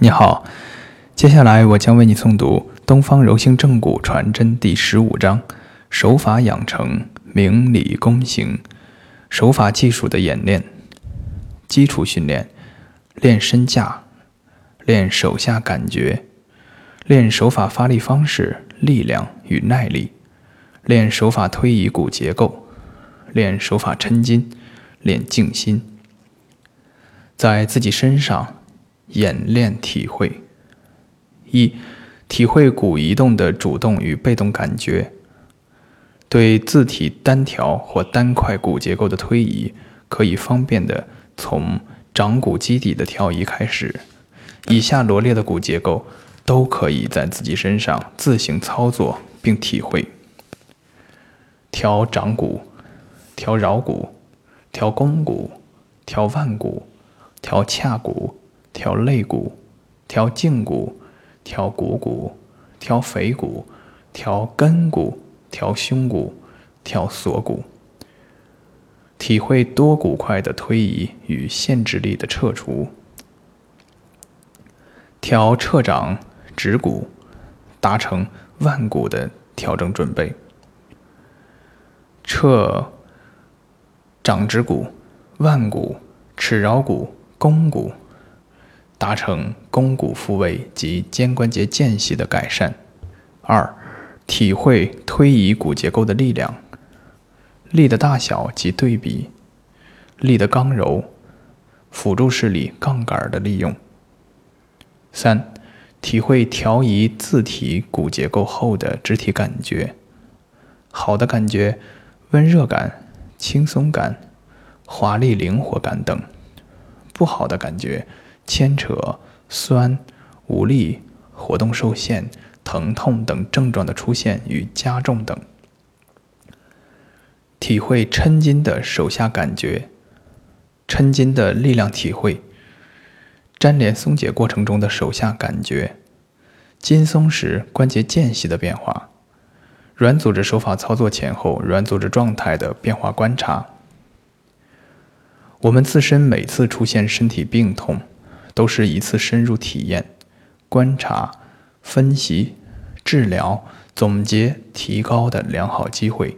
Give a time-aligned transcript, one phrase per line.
[0.00, 0.44] 你好，
[1.16, 5.42] 接下来我将为你诵读《东方柔性正骨传真》第十五章：
[5.90, 8.60] 手法养成，明理躬行，
[9.28, 10.62] 手法技术的演练。
[11.66, 12.48] 基础训练：
[13.16, 14.04] 练身架，
[14.84, 16.26] 练手下感觉，
[17.04, 20.12] 练手法发力方式、力量与耐力，
[20.84, 22.68] 练手法推移骨结构，
[23.32, 24.48] 练手法抻筋，
[25.02, 25.84] 练静心，
[27.36, 28.54] 在自己身上。
[29.10, 30.40] 演练体会：
[31.50, 31.74] 一、
[32.28, 35.12] 体会骨移动的主动与被动感觉。
[36.28, 39.72] 对自体单条或单块骨结构的推移，
[40.08, 41.80] 可以方便的从
[42.12, 44.00] 掌骨基底的调移开始。
[44.68, 46.06] 以下罗列的骨结构
[46.44, 50.06] 都可以在自己身上自行操作并体会：
[51.70, 52.60] 调掌骨、
[53.34, 54.10] 调桡骨、
[54.70, 55.50] 调肱骨、
[56.04, 56.86] 调腕骨、
[57.40, 58.37] 调髂骨。
[58.78, 59.58] 调肋骨，
[60.06, 61.00] 调胫骨，
[61.42, 62.38] 调股骨，
[62.78, 63.66] 调腓骨，
[64.12, 65.18] 调根骨，
[65.50, 66.32] 调胸骨，
[66.84, 67.64] 调锁骨。
[69.18, 72.86] 体会多骨块的推移与限制力的撤除。
[75.20, 76.16] 调撤掌
[76.56, 77.08] 指骨，
[77.80, 78.24] 达成
[78.60, 80.32] 腕骨的调整准备。
[82.22, 82.92] 撤
[84.22, 84.86] 掌指骨、
[85.38, 85.96] 腕骨、
[86.36, 87.90] 尺桡骨、肱骨。
[88.98, 92.74] 达成肱骨复位及肩关节间隙的改善。
[93.42, 93.74] 二、
[94.26, 96.56] 体会推移骨结构的力量、
[97.70, 99.30] 力的大小及对比、
[100.18, 101.04] 力的刚柔、
[101.90, 103.74] 辅助式里杠杆的利用。
[105.12, 105.52] 三、
[106.02, 109.94] 体会调移自体骨结构后的肢体感觉，
[110.92, 111.78] 好的感觉、
[112.32, 113.04] 温热感、
[113.38, 114.20] 轻松感、
[114.84, 116.18] 华丽灵活感等；
[117.14, 118.06] 不好的感觉。
[118.48, 119.98] 牵扯、酸、
[120.46, 122.30] 无力、活动受限、
[122.64, 125.38] 疼痛等症状的出现与加重等。
[127.60, 129.90] 体会抻筋的手下感觉，
[130.88, 132.40] 抻筋的力量体会，
[133.58, 135.96] 粘连松解过程中的手下感觉，
[136.78, 139.10] 筋松时关节间隙的变化，
[139.94, 143.66] 软组织手法操作前后软组织状态的变化观察。
[145.60, 148.00] 我们自身每次出现身体病痛。
[148.58, 150.04] 都是一次深入体验、
[150.68, 151.30] 观察、
[151.80, 152.56] 分析、
[153.04, 153.64] 治疗、
[153.94, 156.36] 总结、提高的良好机会。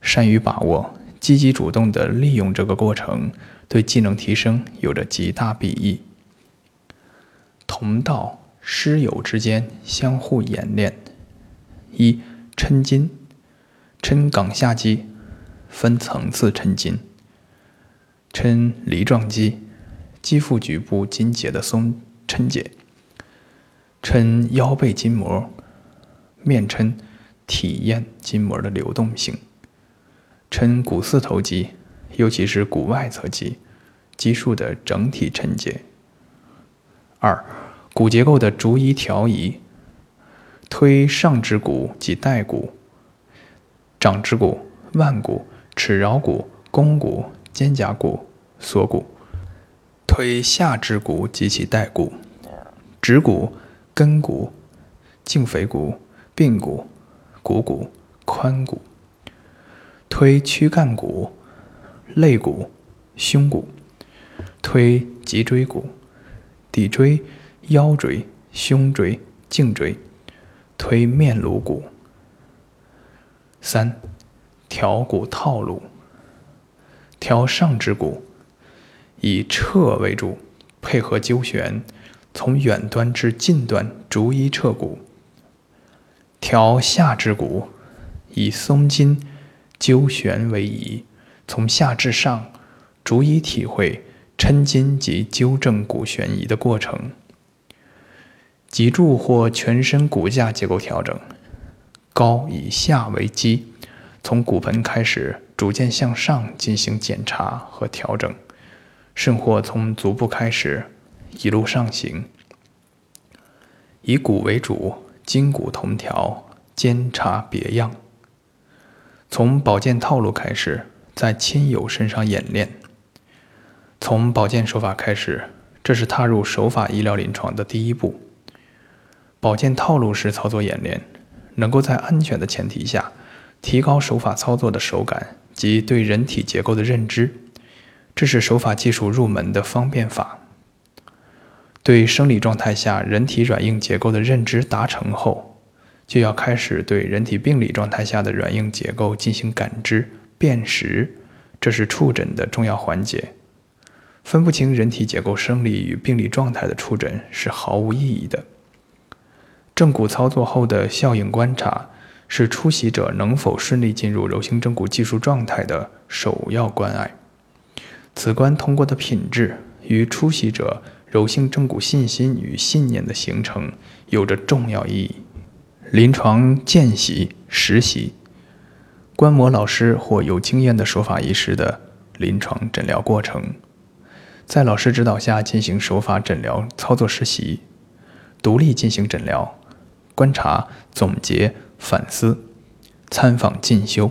[0.00, 3.32] 善于把握、积极主动地利用这个过程，
[3.66, 6.00] 对技能提升有着极大裨益。
[7.66, 10.96] 同道师友之间相互演练：
[11.92, 12.20] 一、
[12.56, 13.10] 抻筋，
[14.00, 15.06] 抻冈下肌，
[15.68, 17.00] 分层次抻筋，
[18.32, 19.58] 抻梨状肌。
[20.28, 22.72] 肌腹局部筋结的松抻解，
[24.02, 25.48] 抻腰背筋膜，
[26.42, 26.92] 面抻，
[27.46, 29.38] 体验筋膜的流动性，
[30.50, 31.70] 抻股四头肌，
[32.16, 33.56] 尤其是股外侧肌，
[34.18, 35.80] 肌束的整体抻解。
[37.20, 37.42] 二、
[37.94, 39.58] 骨结构的逐一调移，
[40.68, 42.74] 推上肢骨及带骨，
[43.98, 44.60] 掌指骨、
[44.92, 47.24] 腕骨、尺桡骨、肱骨、
[47.54, 48.26] 肩胛骨、
[48.58, 49.06] 锁骨。
[50.18, 52.12] 推下肢骨及其带骨，
[53.00, 53.52] 指骨、
[53.94, 54.52] 根骨、
[55.24, 55.94] 胫腓骨、
[56.34, 56.88] 髌骨、
[57.40, 57.88] 股骨、
[58.26, 58.80] 髋骨；
[60.08, 61.30] 推躯干骨、
[62.16, 62.68] 肋骨、
[63.14, 63.64] 胸骨；
[64.60, 65.88] 推脊椎骨、
[66.72, 67.22] 骶椎、
[67.68, 69.94] 腰椎、胸椎、颈椎；
[70.76, 71.84] 推面颅骨。
[73.60, 74.00] 三、
[74.68, 75.80] 调骨套路，
[77.20, 78.24] 调上肢骨。
[79.20, 80.38] 以撤为主，
[80.80, 81.82] 配合揪旋，
[82.32, 84.98] 从远端至近端逐一撤骨。
[86.40, 87.68] 调下肢骨，
[88.34, 89.20] 以松筋、
[89.78, 91.04] 揪旋为宜，
[91.46, 92.52] 从下至上
[93.02, 94.04] 逐一体会
[94.36, 97.10] 抻筋及纠正骨旋移的过程。
[98.68, 101.18] 脊柱或全身骨架结构调整，
[102.12, 103.72] 高以下为基，
[104.22, 108.32] 从骨盆开始逐渐向上进行检查和调整。
[109.18, 110.84] 甚或从足部开始，
[111.42, 112.26] 一路上行，
[114.02, 114.94] 以骨为主，
[115.26, 117.96] 筋骨同调，兼差别样。
[119.28, 120.86] 从保健套路开始，
[121.16, 122.78] 在亲友身上演练。
[124.00, 125.50] 从保健手法开始，
[125.82, 128.20] 这是踏入手法医疗临床的第一步。
[129.40, 131.00] 保健套路式操作演练，
[131.56, 133.10] 能够在安全的前提下，
[133.60, 137.34] 提高手法操作的手感及对人体结构的认知。
[138.18, 140.40] 这是手法技术入门的方便法。
[141.84, 145.56] 对生理状态下人体软硬结构的认知达成后，
[146.04, 151.16] 就要开始对人体病理状态下的软硬结构进行感知辨识，
[151.60, 153.34] 这是触诊的重要环节。
[154.24, 158.42] 分不清人体结构生理与病理状态的触诊是毫无意义的。
[159.76, 161.88] 正骨操作后的效应观察
[162.26, 167.14] 是出席者能否顺利进入柔性正骨技术状态的首要关爱。
[168.18, 173.70] 此关通过的品质与出席者柔性正骨信心与信念的形成
[174.08, 175.22] 有着重要意义。
[175.92, 178.14] 临床见习、实习，
[179.14, 181.80] 观摩老师或有经验的手法医师的
[182.16, 183.54] 临床诊疗过程。
[184.44, 187.60] 在老师指导下进行手法诊疗操作实习，
[188.42, 189.56] 独立进行诊疗、
[190.16, 192.42] 观察、总结、反思、
[193.08, 194.10] 参访进修。